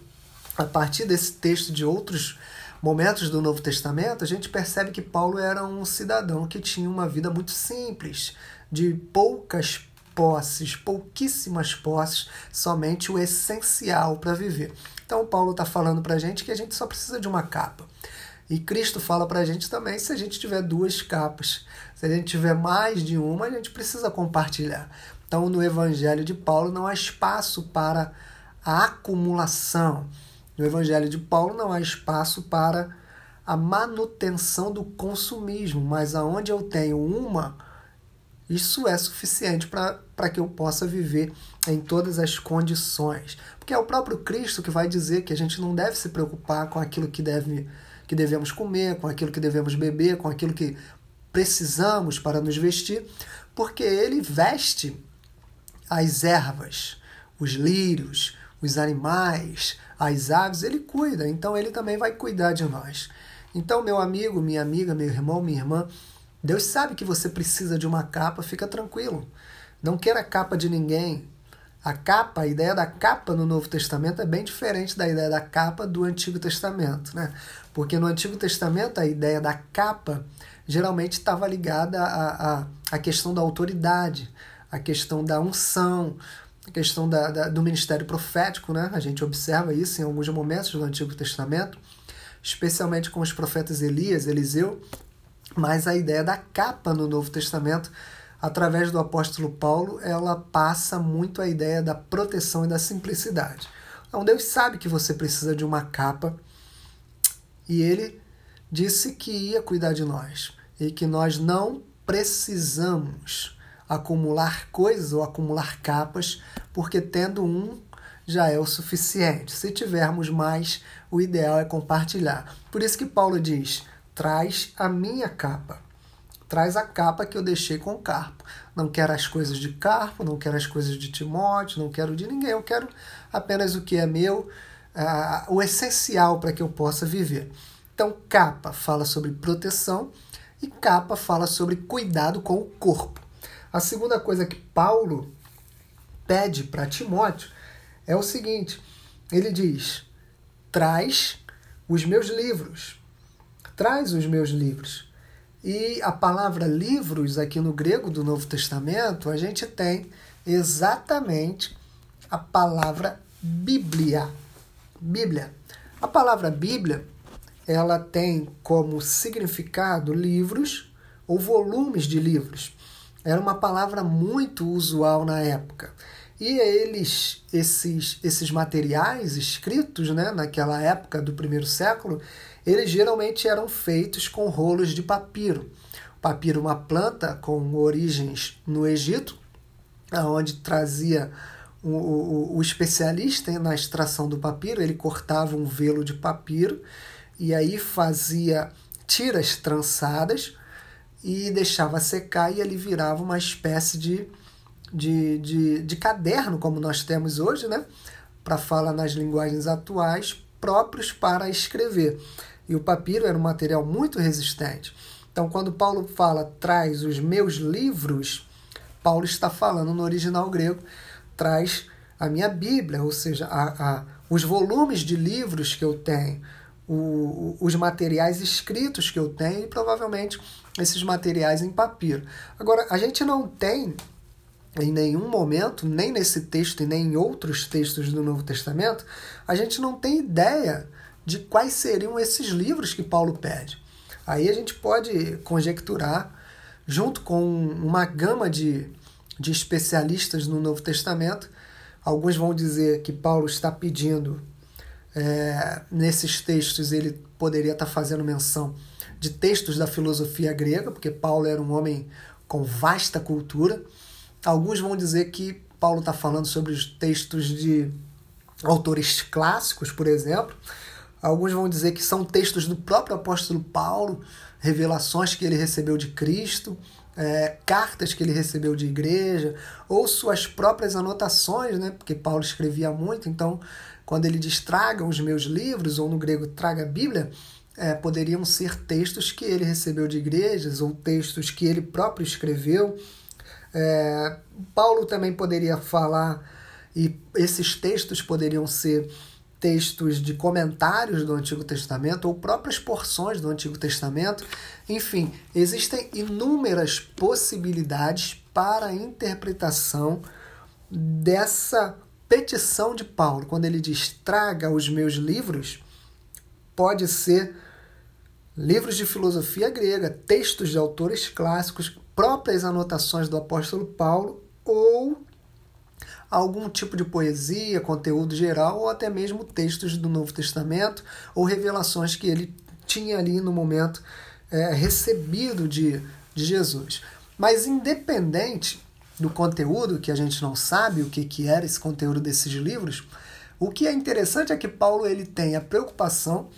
a 0.56 0.64
partir 0.64 1.04
desse 1.04 1.32
texto 1.32 1.72
de 1.72 1.84
outros 1.84 2.38
momentos 2.82 3.30
do 3.30 3.42
Novo 3.42 3.60
Testamento, 3.60 4.22
a 4.24 4.26
gente 4.26 4.48
percebe 4.48 4.90
que 4.90 5.02
Paulo 5.02 5.38
era 5.38 5.64
um 5.64 5.84
cidadão 5.84 6.46
que 6.46 6.60
tinha 6.60 6.88
uma 6.88 7.08
vida 7.08 7.30
muito 7.30 7.50
simples, 7.50 8.36
de 8.70 8.94
poucas 9.12 9.88
posses, 10.14 10.74
pouquíssimas 10.74 11.74
posses, 11.74 12.28
somente 12.52 13.10
o 13.10 13.18
essencial 13.18 14.16
para 14.16 14.34
viver. 14.34 14.72
Então, 15.04 15.24
Paulo 15.24 15.52
está 15.52 15.64
falando 15.64 16.02
para 16.02 16.14
a 16.14 16.18
gente 16.18 16.44
que 16.44 16.52
a 16.52 16.56
gente 16.56 16.74
só 16.74 16.86
precisa 16.86 17.20
de 17.20 17.28
uma 17.28 17.42
capa. 17.42 17.84
E 18.50 18.58
Cristo 18.58 18.98
fala 18.98 19.26
para 19.26 19.40
a 19.40 19.44
gente 19.44 19.68
também 19.68 19.98
se 19.98 20.12
a 20.12 20.16
gente 20.16 20.40
tiver 20.40 20.62
duas 20.62 21.02
capas. 21.02 21.66
Se 21.98 22.06
a 22.06 22.08
gente 22.08 22.28
tiver 22.28 22.54
mais 22.54 23.02
de 23.02 23.18
uma, 23.18 23.46
a 23.46 23.50
gente 23.50 23.70
precisa 23.70 24.10
compartilhar. 24.10 24.88
Então, 25.26 25.50
no 25.50 25.62
Evangelho 25.62 26.24
de 26.24 26.32
Paulo 26.32 26.72
não 26.72 26.86
há 26.86 26.94
espaço 26.94 27.64
para 27.64 28.12
a 28.64 28.84
acumulação 28.84 30.06
no 30.58 30.66
Evangelho 30.66 31.08
de 31.08 31.18
Paulo 31.18 31.54
não 31.54 31.72
há 31.72 31.80
espaço 31.80 32.42
para 32.42 32.88
a 33.46 33.56
manutenção 33.56 34.72
do 34.72 34.84
consumismo, 34.84 35.80
mas 35.80 36.16
aonde 36.16 36.50
eu 36.50 36.64
tenho 36.64 37.00
uma, 37.00 37.56
isso 38.50 38.88
é 38.88 38.98
suficiente 38.98 39.68
para 39.68 40.28
que 40.28 40.40
eu 40.40 40.48
possa 40.48 40.84
viver 40.84 41.32
em 41.68 41.80
todas 41.80 42.18
as 42.18 42.40
condições. 42.40 43.38
Porque 43.58 43.72
é 43.72 43.78
o 43.78 43.84
próprio 43.84 44.18
Cristo 44.18 44.62
que 44.62 44.70
vai 44.70 44.88
dizer 44.88 45.22
que 45.22 45.32
a 45.32 45.36
gente 45.36 45.60
não 45.60 45.74
deve 45.74 45.96
se 45.96 46.08
preocupar 46.08 46.68
com 46.68 46.80
aquilo 46.80 47.06
que, 47.06 47.22
deve, 47.22 47.68
que 48.06 48.16
devemos 48.16 48.50
comer, 48.50 48.96
com 48.96 49.06
aquilo 49.06 49.30
que 49.30 49.40
devemos 49.40 49.76
beber, 49.76 50.16
com 50.16 50.26
aquilo 50.26 50.52
que 50.52 50.76
precisamos 51.32 52.18
para 52.18 52.40
nos 52.40 52.56
vestir, 52.56 53.04
porque 53.54 53.82
ele 53.82 54.20
veste 54.20 54.96
as 55.88 56.24
ervas, 56.24 56.96
os 57.38 57.52
lírios, 57.52 58.36
os 58.60 58.78
animais, 58.78 59.78
as 59.98 60.30
aves, 60.30 60.62
ele 60.62 60.80
cuida, 60.80 61.28
então 61.28 61.56
ele 61.56 61.70
também 61.70 61.96
vai 61.96 62.12
cuidar 62.12 62.52
de 62.52 62.64
nós. 62.64 63.08
Então, 63.54 63.82
meu 63.82 63.98
amigo, 63.98 64.40
minha 64.40 64.62
amiga, 64.62 64.94
meu 64.94 65.08
irmão, 65.08 65.42
minha 65.42 65.58
irmã, 65.58 65.88
Deus 66.42 66.64
sabe 66.64 66.94
que 66.94 67.04
você 67.04 67.28
precisa 67.28 67.78
de 67.78 67.86
uma 67.86 68.02
capa, 68.02 68.42
fica 68.42 68.66
tranquilo. 68.66 69.28
Não 69.82 69.96
queira 69.96 70.22
capa 70.22 70.56
de 70.56 70.68
ninguém. 70.68 71.28
A 71.84 71.92
capa, 71.92 72.42
a 72.42 72.46
ideia 72.46 72.74
da 72.74 72.86
capa 72.86 73.34
no 73.34 73.46
Novo 73.46 73.68
Testamento 73.68 74.20
é 74.20 74.26
bem 74.26 74.44
diferente 74.44 74.98
da 74.98 75.08
ideia 75.08 75.30
da 75.30 75.40
capa 75.40 75.86
do 75.86 76.04
Antigo 76.04 76.38
Testamento, 76.38 77.14
né? 77.14 77.32
Porque 77.72 77.98
no 77.98 78.06
Antigo 78.06 78.36
Testamento 78.36 78.98
a 78.98 79.06
ideia 79.06 79.40
da 79.40 79.54
capa 79.54 80.24
geralmente 80.66 81.12
estava 81.12 81.46
ligada 81.46 82.02
à, 82.02 82.58
à, 82.58 82.66
à 82.92 82.98
questão 82.98 83.32
da 83.32 83.40
autoridade, 83.40 84.30
à 84.70 84.78
questão 84.78 85.24
da 85.24 85.40
unção, 85.40 86.16
a 86.66 86.70
questão 86.70 87.08
da, 87.08 87.30
da, 87.30 87.48
do 87.48 87.62
ministério 87.62 88.04
profético, 88.04 88.72
né? 88.72 88.90
A 88.92 89.00
gente 89.00 89.24
observa 89.24 89.72
isso 89.72 90.00
em 90.00 90.04
alguns 90.04 90.28
momentos 90.28 90.72
do 90.72 90.82
Antigo 90.84 91.14
Testamento, 91.14 91.78
especialmente 92.42 93.10
com 93.10 93.20
os 93.20 93.32
profetas 93.32 93.80
Elias, 93.80 94.26
Eliseu, 94.26 94.80
mas 95.56 95.86
a 95.86 95.96
ideia 95.96 96.22
da 96.22 96.36
capa 96.36 96.92
no 96.92 97.08
Novo 97.08 97.30
Testamento, 97.30 97.90
através 98.40 98.90
do 98.90 98.98
apóstolo 98.98 99.50
Paulo, 99.50 100.00
ela 100.00 100.36
passa 100.36 100.98
muito 100.98 101.42
a 101.42 101.48
ideia 101.48 101.82
da 101.82 101.94
proteção 101.94 102.64
e 102.64 102.68
da 102.68 102.78
simplicidade. 102.78 103.68
Então 104.08 104.24
Deus 104.24 104.44
sabe 104.44 104.78
que 104.78 104.88
você 104.88 105.14
precisa 105.14 105.54
de 105.54 105.64
uma 105.64 105.82
capa 105.82 106.36
e 107.68 107.82
ele 107.82 108.20
disse 108.70 109.12
que 109.12 109.30
ia 109.30 109.60
cuidar 109.60 109.92
de 109.92 110.04
nós 110.04 110.56
e 110.80 110.90
que 110.90 111.06
nós 111.06 111.38
não 111.38 111.82
precisamos 112.06 113.58
acumular 113.88 114.70
coisas 114.70 115.12
ou 115.12 115.22
acumular 115.22 115.80
capas, 115.82 116.42
porque 116.72 117.00
tendo 117.00 117.44
um 117.44 117.80
já 118.26 118.48
é 118.48 118.58
o 118.58 118.66
suficiente. 118.66 119.52
Se 119.52 119.70
tivermos 119.72 120.28
mais, 120.28 120.82
o 121.10 121.20
ideal 121.20 121.58
é 121.58 121.64
compartilhar. 121.64 122.54
Por 122.70 122.82
isso 122.82 122.98
que 122.98 123.06
Paulo 123.06 123.40
diz: 123.40 123.84
traz 124.14 124.72
a 124.76 124.88
minha 124.88 125.28
capa. 125.28 125.87
Traz 126.48 126.76
a 126.76 126.82
capa 126.82 127.26
que 127.26 127.36
eu 127.36 127.42
deixei 127.42 127.78
com 127.78 127.98
Carpo. 127.98 128.42
Não 128.74 128.88
quero 128.88 129.12
as 129.12 129.26
coisas 129.26 129.58
de 129.58 129.72
Carpo, 129.74 130.24
não 130.24 130.38
quero 130.38 130.56
as 130.56 130.66
coisas 130.66 130.96
de 130.96 131.10
Timóteo, 131.10 131.82
não 131.82 131.90
quero 131.90 132.16
de 132.16 132.26
ninguém. 132.26 132.50
Eu 132.50 132.62
quero 132.62 132.88
apenas 133.32 133.74
o 133.74 133.82
que 133.82 133.96
é 133.96 134.06
meu, 134.06 134.48
uh, 134.96 135.52
o 135.52 135.62
essencial 135.62 136.40
para 136.40 136.52
que 136.52 136.62
eu 136.62 136.68
possa 136.68 137.04
viver. 137.04 137.52
Então, 137.94 138.16
capa 138.28 138.72
fala 138.72 139.04
sobre 139.04 139.32
proteção 139.32 140.10
e 140.62 140.68
capa 140.68 141.16
fala 141.16 141.46
sobre 141.46 141.76
cuidado 141.76 142.40
com 142.40 142.54
o 142.54 142.66
corpo. 142.78 143.20
A 143.72 143.80
segunda 143.80 144.18
coisa 144.18 144.46
que 144.46 144.56
Paulo 144.56 145.32
pede 146.26 146.64
para 146.64 146.86
Timóteo 146.86 147.50
é 148.06 148.16
o 148.16 148.22
seguinte: 148.22 148.80
ele 149.30 149.52
diz, 149.52 150.04
traz 150.72 151.38
os 151.88 152.04
meus 152.04 152.28
livros. 152.28 152.98
Traz 153.76 154.12
os 154.12 154.26
meus 154.26 154.50
livros. 154.50 155.07
E 155.70 156.00
a 156.00 156.10
palavra 156.10 156.66
livros 156.66 157.36
aqui 157.36 157.60
no 157.60 157.74
grego 157.74 158.08
do 158.08 158.24
Novo 158.24 158.46
Testamento, 158.46 159.28
a 159.28 159.36
gente 159.36 159.66
tem 159.66 160.06
exatamente 160.46 161.76
a 162.30 162.38
palavra 162.38 163.20
Bíblia. 163.42 164.30
Bíblia. 164.98 165.52
A 166.00 166.08
palavra 166.08 166.50
Bíblia, 166.50 167.04
ela 167.66 167.98
tem 167.98 168.48
como 168.62 168.98
significado 169.02 170.14
livros 170.14 170.90
ou 171.26 171.38
volumes 171.38 172.04
de 172.04 172.18
livros. 172.18 172.74
Era 173.22 173.38
uma 173.38 173.56
palavra 173.56 174.02
muito 174.02 174.66
usual 174.66 175.26
na 175.26 175.40
época. 175.40 175.92
E 176.40 176.46
eles, 176.46 177.44
esses, 177.52 178.18
esses 178.24 178.50
materiais 178.50 179.36
escritos 179.36 180.08
né, 180.10 180.30
naquela 180.30 180.80
época 180.80 181.20
do 181.20 181.34
primeiro 181.34 181.66
século, 181.66 182.22
eles 182.70 182.90
geralmente 182.90 183.48
eram 183.48 183.68
feitos 183.68 184.28
com 184.28 184.48
rolos 184.48 184.90
de 184.90 185.02
papiro. 185.02 185.70
O 186.16 186.20
papiro, 186.20 186.60
uma 186.60 186.74
planta 186.74 187.34
com 187.34 187.74
origens 187.74 188.60
no 188.66 188.86
Egito, 188.86 189.38
onde 190.12 190.54
trazia 190.54 191.30
o, 191.82 191.90
o, 191.90 192.56
o 192.56 192.62
especialista 192.62 193.56
na 193.58 193.74
extração 193.74 194.28
do 194.28 194.38
papiro, 194.38 194.82
ele 194.82 194.94
cortava 194.94 195.56
um 195.56 195.64
velo 195.64 196.04
de 196.04 196.14
papiro 196.14 196.82
e 197.38 197.54
aí 197.54 197.78
fazia 197.78 198.70
tiras 199.06 199.56
trançadas 199.56 200.56
e 201.22 201.50
deixava 201.50 202.00
secar 202.00 202.52
e 202.52 202.60
ele 202.60 202.76
virava 202.76 203.22
uma 203.22 203.38
espécie 203.38 203.98
de 203.98 204.28
de, 204.92 205.38
de, 205.38 205.82
de 205.82 205.96
caderno, 205.96 206.58
como 206.58 206.80
nós 206.80 207.02
temos 207.04 207.38
hoje, 207.38 207.68
né? 207.68 207.84
para 208.42 208.56
falar 208.56 208.92
nas 208.94 209.12
linguagens 209.12 209.66
atuais, 209.66 210.42
próprios 210.58 211.12
para 211.12 211.50
escrever. 211.50 212.18
E 212.68 212.76
o 212.76 212.80
papiro 212.80 213.26
era 213.26 213.36
um 213.36 213.40
material 213.40 213.84
muito 213.84 214.18
resistente. 214.18 214.94
Então, 215.32 215.48
quando 215.48 215.72
Paulo 215.72 216.06
fala 216.08 216.52
traz 216.58 217.04
os 217.04 217.18
meus 217.18 217.54
livros, 217.54 218.48
Paulo 219.02 219.24
está 219.24 219.48
falando 219.48 219.94
no 219.94 220.02
original 220.02 220.50
grego, 220.50 220.82
traz 221.36 221.86
a 222.18 222.28
minha 222.28 222.48
Bíblia, 222.48 223.02
ou 223.02 223.12
seja, 223.12 223.46
a, 223.46 223.98
a, 223.98 224.04
os 224.28 224.42
volumes 224.42 225.00
de 225.00 225.16
livros 225.16 225.74
que 225.74 225.84
eu 225.84 225.98
tenho, 225.98 226.42
o, 226.88 227.56
os 227.60 227.74
materiais 227.74 228.40
escritos 228.40 229.10
que 229.10 229.18
eu 229.18 229.28
tenho 229.28 229.64
e 229.64 229.66
provavelmente 229.66 230.40
esses 230.78 231.02
materiais 231.02 231.62
em 231.62 231.70
papiro. 231.70 232.22
Agora, 232.58 232.86
a 232.90 232.98
gente 232.98 233.24
não 233.24 233.46
tem 233.46 233.94
em 234.80 234.92
nenhum 234.92 235.28
momento, 235.28 235.86
nem 235.86 236.12
nesse 236.12 236.42
texto 236.42 236.82
e 236.82 236.86
nem 236.86 237.06
em 237.06 237.16
outros 237.16 237.66
textos 237.66 238.12
do 238.12 238.22
Novo 238.22 238.42
Testamento, 238.42 239.04
a 239.46 239.54
gente 239.54 239.80
não 239.80 239.94
tem 239.94 240.18
ideia 240.18 240.88
de 241.28 241.40
quais 241.40 241.74
seriam 241.74 242.18
esses 242.18 242.46
livros 242.46 242.94
que 242.94 243.02
Paulo 243.02 243.36
pede. 243.36 243.76
Aí 244.26 244.48
a 244.48 244.52
gente 244.54 244.72
pode 244.72 245.36
conjecturar, 245.44 246.34
junto 246.86 247.20
com 247.20 247.42
uma 247.42 248.06
gama 248.06 248.48
de, 248.48 248.90
de 249.38 249.52
especialistas 249.52 250.46
no 250.46 250.58
Novo 250.58 250.80
Testamento, 250.80 251.50
alguns 252.02 252.34
vão 252.34 252.54
dizer 252.54 253.02
que 253.02 253.12
Paulo 253.12 253.44
está 253.44 253.70
pedindo, 253.70 254.40
é, 255.14 255.82
nesses 255.90 256.40
textos, 256.40 256.92
ele 256.92 257.22
poderia 257.36 257.72
estar 257.72 257.84
fazendo 257.84 258.24
menção 258.24 258.74
de 259.20 259.28
textos 259.28 259.76
da 259.76 259.86
filosofia 259.86 260.54
grega, 260.54 260.90
porque 260.90 261.10
Paulo 261.10 261.46
era 261.46 261.60
um 261.60 261.70
homem 261.72 262.08
com 262.46 262.64
vasta 262.64 263.20
cultura. 263.20 263.82
Alguns 264.42 264.80
vão 264.80 264.96
dizer 264.96 265.26
que 265.26 265.62
Paulo 265.78 266.00
está 266.00 266.14
falando 266.14 266.46
sobre 266.46 266.72
os 266.72 266.86
textos 266.86 267.48
de 267.48 267.90
autores 268.64 269.20
clássicos, 269.20 269.92
por 269.92 270.06
exemplo. 270.06 270.56
Alguns 271.20 271.52
vão 271.52 271.68
dizer 271.68 271.92
que 271.92 272.02
são 272.02 272.24
textos 272.24 272.66
do 272.66 272.76
próprio 272.76 273.16
apóstolo 273.16 273.60
Paulo, 273.60 274.20
revelações 274.58 275.34
que 275.34 275.44
ele 275.44 275.56
recebeu 275.56 275.96
de 275.96 276.08
Cristo, 276.08 276.76
é, 277.16 277.56
cartas 277.66 278.14
que 278.14 278.22
ele 278.22 278.32
recebeu 278.32 278.76
de 278.76 278.86
igreja, 278.86 279.56
ou 279.88 280.06
suas 280.06 280.46
próprias 280.46 280.94
anotações, 280.94 281.78
né? 281.78 281.90
porque 281.90 282.14
Paulo 282.14 282.40
escrevia 282.40 282.90
muito, 282.92 283.28
então 283.28 283.60
quando 284.06 284.24
ele 284.24 284.38
diz 284.38 284.60
traga 284.60 285.04
os 285.04 285.20
meus 285.20 285.42
livros, 285.42 285.98
ou 285.98 286.08
no 286.08 286.16
grego 286.16 286.46
traga 286.46 286.84
a 286.84 286.86
Bíblia, 286.86 287.30
é, 287.76 287.94
poderiam 287.94 288.44
ser 288.44 288.74
textos 288.84 289.30
que 289.30 289.44
ele 289.44 289.64
recebeu 289.64 290.08
de 290.08 290.18
igrejas, 290.18 290.80
ou 290.80 290.92
textos 290.92 291.50
que 291.50 291.66
ele 291.66 291.82
próprio 291.82 292.24
escreveu. 292.24 292.96
É, 293.74 294.36
Paulo 294.74 295.04
também 295.04 295.32
poderia 295.32 295.76
falar, 295.76 296.42
e 296.94 297.18
esses 297.36 297.76
textos 297.76 298.22
poderiam 298.22 298.66
ser 298.66 299.10
textos 299.60 300.20
de 300.20 300.34
comentários 300.34 301.24
do 301.24 301.34
Antigo 301.34 301.64
Testamento 301.64 302.26
ou 302.26 302.34
próprias 302.34 302.78
porções 302.78 303.40
do 303.40 303.48
Antigo 303.48 303.76
Testamento. 303.78 304.44
Enfim, 304.88 305.32
existem 305.54 306.08
inúmeras 306.14 307.00
possibilidades 307.00 308.42
para 308.54 308.86
a 308.86 308.94
interpretação 308.94 310.22
dessa 310.90 311.96
petição 312.28 312.94
de 312.94 313.04
Paulo. 313.04 313.46
Quando 313.46 313.64
ele 313.64 313.80
diz 313.80 314.08
traga 314.24 314.70
os 314.70 314.88
meus 314.88 315.14
livros, 315.14 315.82
pode 316.76 317.08
ser 317.08 317.54
livros 318.56 318.96
de 318.96 319.06
filosofia 319.06 319.70
grega, 319.70 320.10
textos 320.10 320.70
de 320.70 320.78
autores 320.78 321.28
clássicos, 321.28 321.98
próprias 322.14 322.64
anotações 322.64 323.28
do 323.28 323.36
apóstolo 323.36 323.86
Paulo 323.86 324.42
ou 324.64 325.27
algum 326.30 326.68
tipo 326.68 326.96
de 326.96 327.04
poesia, 327.04 327.80
conteúdo 327.80 328.34
geral 328.34 328.80
ou 328.80 328.88
até 328.88 329.08
mesmo 329.08 329.44
textos 329.44 329.96
do 329.96 330.08
Novo 330.08 330.32
Testamento 330.32 331.02
ou 331.34 331.44
revelações 331.44 332.16
que 332.16 332.28
ele 332.28 332.54
tinha 332.86 333.18
ali 333.18 333.40
no 333.40 333.52
momento 333.52 334.02
é, 334.50 334.72
recebido 334.74 335.66
de, 335.68 336.00
de 336.34 336.44
Jesus. 336.44 337.02
Mas 337.36 337.66
independente 337.66 338.82
do 339.18 339.30
conteúdo, 339.30 339.98
que 339.98 340.12
a 340.12 340.16
gente 340.16 340.40
não 340.42 340.54
sabe 340.54 341.02
o 341.02 341.10
que, 341.10 341.24
que 341.24 341.48
era 341.48 341.64
esse 341.64 341.78
conteúdo 341.78 342.20
desses 342.20 342.52
livros, 342.52 343.06
o 343.58 343.70
que 343.70 343.86
é 343.86 343.92
interessante 343.92 344.52
é 344.52 344.56
que 344.56 344.68
Paulo 344.68 345.06
ele 345.06 345.26
tem 345.26 345.56
a 345.56 345.60
preocupação 345.60 346.48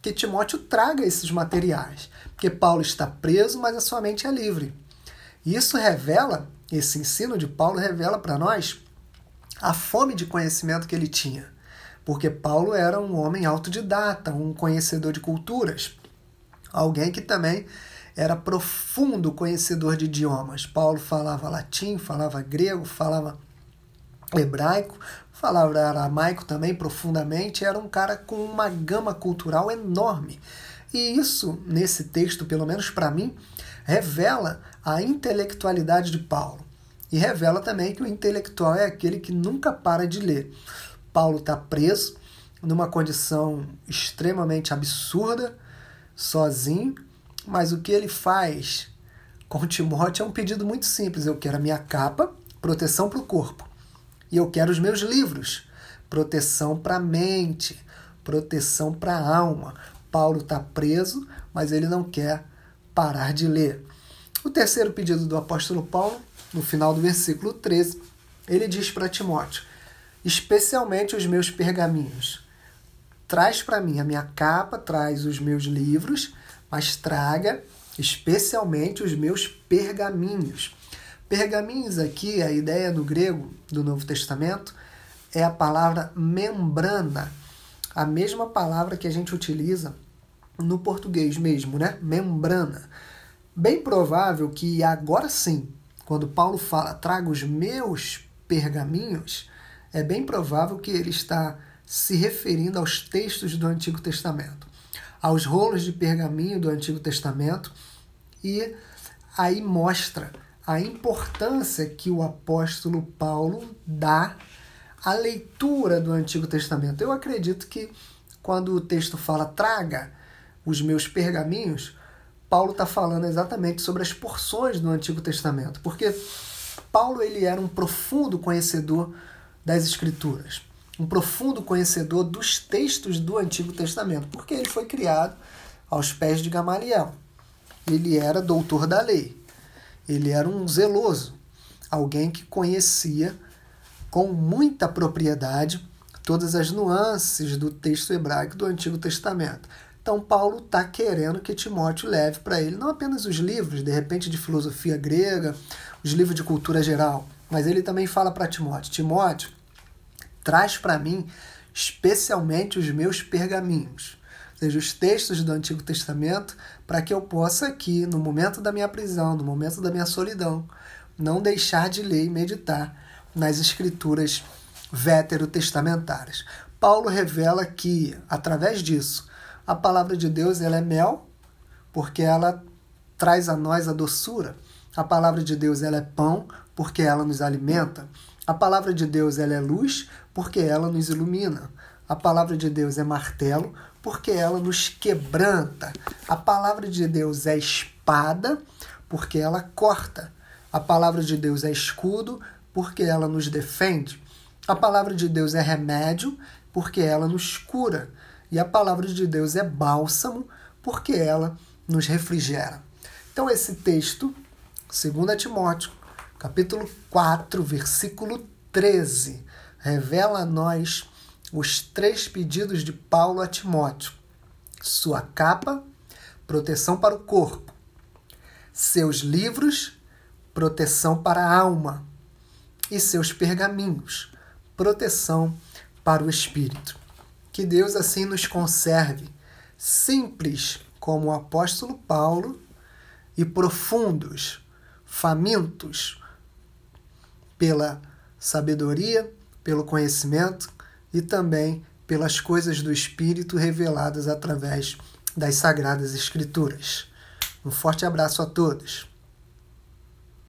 que 0.00 0.12
Timóteo 0.12 0.58
traga 0.58 1.04
esses 1.04 1.30
materiais, 1.30 2.10
porque 2.34 2.50
Paulo 2.50 2.82
está 2.82 3.06
preso, 3.06 3.60
mas 3.60 3.76
a 3.76 3.80
sua 3.80 4.00
mente 4.00 4.26
é 4.26 4.32
livre. 4.32 4.74
Isso 5.44 5.76
revela, 5.76 6.50
esse 6.70 6.98
ensino 6.98 7.38
de 7.38 7.46
Paulo 7.46 7.78
revela 7.78 8.18
para 8.18 8.38
nós 8.38 8.82
a 9.62 9.72
fome 9.72 10.14
de 10.14 10.26
conhecimento 10.26 10.88
que 10.88 10.94
ele 10.94 11.06
tinha. 11.06 11.46
Porque 12.04 12.28
Paulo 12.28 12.74
era 12.74 13.00
um 13.00 13.16
homem 13.16 13.46
autodidata, 13.46 14.34
um 14.34 14.52
conhecedor 14.52 15.12
de 15.12 15.20
culturas, 15.20 15.96
alguém 16.72 17.12
que 17.12 17.20
também 17.20 17.64
era 18.16 18.34
profundo 18.34 19.30
conhecedor 19.30 19.96
de 19.96 20.06
idiomas. 20.06 20.66
Paulo 20.66 20.98
falava 20.98 21.48
latim, 21.48 21.96
falava 21.96 22.42
grego, 22.42 22.84
falava 22.84 23.38
hebraico, 24.34 24.98
falava 25.30 25.78
aramaico 25.78 26.44
também 26.44 26.74
profundamente, 26.74 27.64
era 27.64 27.78
um 27.78 27.88
cara 27.88 28.16
com 28.16 28.44
uma 28.44 28.68
gama 28.68 29.14
cultural 29.14 29.70
enorme. 29.70 30.40
E 30.92 31.16
isso, 31.16 31.62
nesse 31.66 32.04
texto, 32.04 32.44
pelo 32.44 32.66
menos 32.66 32.90
para 32.90 33.10
mim, 33.10 33.34
revela 33.84 34.60
a 34.84 35.00
intelectualidade 35.00 36.10
de 36.10 36.18
Paulo. 36.18 36.71
E 37.12 37.18
revela 37.18 37.60
também 37.60 37.94
que 37.94 38.02
o 38.02 38.06
intelectual 38.06 38.74
é 38.74 38.86
aquele 38.86 39.20
que 39.20 39.32
nunca 39.32 39.70
para 39.70 40.06
de 40.06 40.18
ler. 40.18 40.50
Paulo 41.12 41.38
está 41.38 41.54
preso 41.54 42.16
numa 42.62 42.88
condição 42.88 43.66
extremamente 43.86 44.72
absurda, 44.72 45.58
sozinho, 46.16 46.94
mas 47.46 47.70
o 47.72 47.80
que 47.80 47.92
ele 47.92 48.08
faz 48.08 48.88
com 49.48 49.66
Timóteo 49.66 50.22
é 50.22 50.26
um 50.26 50.32
pedido 50.32 50.64
muito 50.64 50.86
simples. 50.86 51.26
Eu 51.26 51.36
quero 51.36 51.58
a 51.58 51.60
minha 51.60 51.76
capa, 51.76 52.32
proteção 52.62 53.10
para 53.10 53.18
o 53.18 53.26
corpo. 53.26 53.68
E 54.30 54.38
eu 54.38 54.50
quero 54.50 54.72
os 54.72 54.78
meus 54.78 55.00
livros, 55.00 55.68
proteção 56.08 56.78
para 56.78 56.96
a 56.96 57.00
mente, 57.00 57.78
proteção 58.24 58.94
para 58.94 59.14
a 59.14 59.36
alma. 59.36 59.74
Paulo 60.10 60.38
está 60.38 60.58
preso, 60.58 61.28
mas 61.52 61.72
ele 61.72 61.86
não 61.86 62.02
quer 62.02 62.44
parar 62.94 63.34
de 63.34 63.46
ler. 63.46 63.84
O 64.42 64.50
terceiro 64.50 64.92
pedido 64.92 65.26
do 65.26 65.36
apóstolo 65.36 65.82
Paulo, 65.82 66.20
no 66.52 66.62
final 66.62 66.94
do 66.94 67.00
versículo 67.00 67.52
13, 67.52 68.00
ele 68.48 68.68
diz 68.68 68.90
para 68.90 69.08
Timóteo: 69.08 69.62
especialmente 70.24 71.16
os 71.16 71.26
meus 71.26 71.50
pergaminhos. 71.50 72.44
Traz 73.26 73.62
para 73.62 73.80
mim 73.80 73.98
a 73.98 74.04
minha 74.04 74.22
capa, 74.36 74.78
traz 74.78 75.24
os 75.24 75.38
meus 75.38 75.64
livros, 75.64 76.34
mas 76.70 76.96
traga 76.96 77.62
especialmente 77.98 79.02
os 79.02 79.14
meus 79.14 79.46
pergaminhos. 79.46 80.76
Pergaminhos 81.28 81.98
aqui, 81.98 82.42
a 82.42 82.50
ideia 82.50 82.90
no 82.90 83.04
grego 83.04 83.52
do 83.68 83.82
Novo 83.82 84.04
Testamento 84.04 84.74
é 85.34 85.42
a 85.42 85.50
palavra 85.50 86.12
membrana. 86.14 87.32
a 87.94 88.06
mesma 88.06 88.46
palavra 88.46 88.96
que 88.96 89.06
a 89.06 89.10
gente 89.10 89.34
utiliza 89.34 89.94
no 90.58 90.78
português 90.78 91.36
mesmo, 91.36 91.78
né? 91.78 91.98
Membrana. 92.00 92.88
Bem 93.54 93.82
provável 93.82 94.48
que 94.48 94.82
agora 94.82 95.28
sim, 95.28 95.68
quando 96.04 96.28
Paulo 96.28 96.58
fala 96.58 96.94
traga 96.94 97.28
os 97.28 97.42
meus 97.42 98.28
pergaminhos, 98.46 99.50
é 99.92 100.02
bem 100.02 100.24
provável 100.24 100.78
que 100.78 100.90
ele 100.90 101.10
está 101.10 101.58
se 101.84 102.16
referindo 102.16 102.78
aos 102.78 103.00
textos 103.00 103.56
do 103.56 103.66
Antigo 103.66 104.00
Testamento, 104.00 104.66
aos 105.20 105.44
rolos 105.44 105.82
de 105.82 105.92
pergaminho 105.92 106.60
do 106.60 106.70
Antigo 106.70 106.98
Testamento, 106.98 107.72
e 108.42 108.74
aí 109.36 109.60
mostra 109.60 110.32
a 110.66 110.80
importância 110.80 111.86
que 111.86 112.10
o 112.10 112.22
apóstolo 112.22 113.02
Paulo 113.18 113.74
dá 113.86 114.36
à 115.04 115.14
leitura 115.14 116.00
do 116.00 116.12
Antigo 116.12 116.46
Testamento. 116.46 117.02
Eu 117.02 117.10
acredito 117.10 117.66
que 117.66 117.90
quando 118.42 118.74
o 118.74 118.80
texto 118.80 119.18
fala 119.18 119.44
traga 119.44 120.12
os 120.64 120.80
meus 120.80 121.08
pergaminhos, 121.08 121.96
Paulo 122.52 122.72
está 122.72 122.84
falando 122.84 123.24
exatamente 123.24 123.80
sobre 123.80 124.02
as 124.02 124.12
porções 124.12 124.78
do 124.78 124.90
Antigo 124.90 125.22
Testamento, 125.22 125.80
porque 125.80 126.14
Paulo 126.92 127.22
ele 127.22 127.46
era 127.46 127.58
um 127.58 127.66
profundo 127.66 128.38
conhecedor 128.38 129.14
das 129.64 129.84
Escrituras, 129.84 130.60
um 130.98 131.06
profundo 131.06 131.62
conhecedor 131.62 132.24
dos 132.24 132.58
textos 132.58 133.18
do 133.18 133.38
Antigo 133.38 133.72
Testamento, 133.72 134.28
porque 134.28 134.52
ele 134.52 134.68
foi 134.68 134.84
criado 134.84 135.34
aos 135.88 136.12
pés 136.12 136.42
de 136.42 136.50
Gamaliel. 136.50 137.14
Ele 137.86 138.18
era 138.18 138.42
doutor 138.42 138.86
da 138.86 139.00
lei, 139.00 139.34
ele 140.06 140.28
era 140.28 140.46
um 140.46 140.68
zeloso, 140.68 141.32
alguém 141.90 142.30
que 142.30 142.44
conhecia 142.44 143.34
com 144.10 144.30
muita 144.30 144.86
propriedade 144.86 145.82
todas 146.22 146.54
as 146.54 146.70
nuances 146.70 147.56
do 147.56 147.70
texto 147.70 148.12
hebraico 148.12 148.56
do 148.56 148.66
Antigo 148.66 148.98
Testamento. 148.98 149.66
Então, 150.02 150.20
Paulo 150.20 150.58
está 150.58 150.82
querendo 150.82 151.40
que 151.40 151.54
Timóteo 151.54 152.08
leve 152.08 152.40
para 152.40 152.60
ele 152.60 152.76
não 152.76 152.90
apenas 152.90 153.24
os 153.24 153.36
livros, 153.36 153.84
de 153.84 153.92
repente, 153.92 154.28
de 154.28 154.36
filosofia 154.36 154.96
grega, 154.96 155.54
os 156.02 156.10
livros 156.10 156.34
de 156.34 156.42
cultura 156.42 156.82
geral, 156.82 157.28
mas 157.48 157.68
ele 157.68 157.82
também 157.82 158.08
fala 158.08 158.32
para 158.32 158.48
Timóteo: 158.48 158.90
Timóteo, 158.90 159.50
traz 160.42 160.76
para 160.76 160.98
mim 160.98 161.24
especialmente 161.72 162.80
os 162.80 162.90
meus 162.90 163.22
pergaminhos, 163.22 164.18
ou 164.52 164.58
seja, 164.58 164.78
os 164.78 164.92
textos 164.92 165.44
do 165.44 165.52
Antigo 165.52 165.82
Testamento, 165.84 166.56
para 166.84 167.00
que 167.00 167.14
eu 167.14 167.20
possa 167.20 167.68
aqui, 167.68 168.04
no 168.04 168.18
momento 168.18 168.60
da 168.60 168.72
minha 168.72 168.88
prisão, 168.88 169.36
no 169.36 169.44
momento 169.44 169.80
da 169.80 169.90
minha 169.92 170.04
solidão, 170.04 170.68
não 171.16 171.40
deixar 171.40 171.88
de 171.88 172.02
ler 172.02 172.24
e 172.24 172.30
meditar 172.30 172.94
nas 173.34 173.60
escrituras 173.60 174.42
veterotestamentárias. 174.90 176.44
Paulo 176.80 177.08
revela 177.08 177.64
que, 177.64 178.16
através 178.28 178.82
disso, 178.82 179.30
a 179.72 179.74
palavra 179.74 180.18
de 180.18 180.28
Deus 180.28 180.60
ela 180.60 180.76
é 180.76 180.82
mel, 180.82 181.26
porque 181.94 182.20
ela 182.20 182.62
traz 183.16 183.48
a 183.48 183.56
nós 183.56 183.88
a 183.88 183.94
doçura. 183.94 184.54
A 184.94 185.02
palavra 185.02 185.42
de 185.42 185.56
Deus 185.56 185.82
ela 185.82 185.96
é 185.96 186.02
pão, 186.02 186.46
porque 186.76 187.00
ela 187.00 187.24
nos 187.24 187.40
alimenta. 187.40 188.06
A 188.46 188.52
palavra 188.52 188.92
de 188.92 189.06
Deus 189.06 189.38
ela 189.38 189.54
é 189.54 189.60
luz, 189.60 190.10
porque 190.34 190.60
ela 190.60 190.92
nos 190.92 191.08
ilumina. 191.08 191.70
A 192.06 192.14
palavra 192.14 192.54
de 192.54 192.68
Deus 192.68 192.98
é 192.98 193.02
martelo, 193.02 193.72
porque 194.02 194.32
ela 194.32 194.58
nos 194.58 194.90
quebranta. 194.90 195.90
A 196.28 196.36
palavra 196.36 196.86
de 196.86 197.08
Deus 197.08 197.46
é 197.46 197.56
espada, 197.56 198.58
porque 199.08 199.38
ela 199.38 199.70
corta. 199.74 200.30
A 200.70 200.80
palavra 200.80 201.22
de 201.22 201.38
Deus 201.38 201.64
é 201.64 201.70
escudo, 201.70 202.42
porque 202.74 203.04
ela 203.04 203.26
nos 203.26 203.48
defende. 203.48 204.22
A 204.68 204.76
palavra 204.76 205.14
de 205.14 205.30
Deus 205.30 205.54
é 205.54 205.62
remédio, 205.62 206.38
porque 206.74 207.00
ela 207.00 207.26
nos 207.26 207.56
cura. 207.56 208.10
E 208.52 208.58
a 208.58 208.66
palavra 208.66 209.06
de 209.06 209.26
Deus 209.26 209.56
é 209.56 209.64
bálsamo, 209.64 210.46
porque 210.82 211.14
ela 211.14 211.56
nos 211.88 212.06
refrigera. 212.06 212.82
Então, 213.32 213.48
esse 213.48 213.76
texto, 213.76 214.34
2 214.88 215.40
Timóteo, 215.40 215.90
capítulo 216.38 216.86
4, 217.08 217.62
versículo 217.62 218.46
13, 218.70 219.42
revela 219.78 220.40
a 220.40 220.44
nós 220.44 221.08
os 221.50 221.80
três 221.80 222.28
pedidos 222.28 222.84
de 222.84 222.92
Paulo 222.92 223.40
a 223.40 223.46
Timóteo: 223.46 224.12
sua 224.82 225.22
capa, 225.22 225.82
proteção 226.46 226.98
para 226.98 227.14
o 227.14 227.20
corpo, 227.20 227.72
seus 228.70 229.20
livros, 229.20 229.98
proteção 230.52 231.22
para 231.22 231.42
a 231.42 231.56
alma, 231.58 232.04
e 232.90 233.00
seus 233.00 233.32
pergaminhos, 233.32 234.30
proteção 234.76 235.56
para 236.04 236.22
o 236.22 236.28
espírito. 236.28 237.00
Que 237.52 237.66
Deus 237.66 237.94
assim 237.94 238.24
nos 238.24 238.46
conserve, 238.46 239.28
simples 239.76 240.80
como 240.98 241.26
o 241.26 241.32
apóstolo 241.32 241.98
Paulo 241.98 242.60
e 243.36 243.44
profundos, 243.44 244.64
famintos 245.04 246.22
pela 247.58 248.00
sabedoria, 248.38 249.30
pelo 249.62 249.84
conhecimento 249.84 250.72
e 251.12 251.20
também 251.20 251.84
pelas 252.06 252.40
coisas 252.40 252.82
do 252.82 252.90
Espírito 252.90 253.56
reveladas 253.56 254.26
através 254.28 254.96
das 255.36 255.56
Sagradas 255.56 256.14
Escrituras. 256.14 257.06
Um 257.64 257.70
forte 257.70 258.04
abraço 258.04 258.42
a 258.42 258.46
todos. 258.46 259.11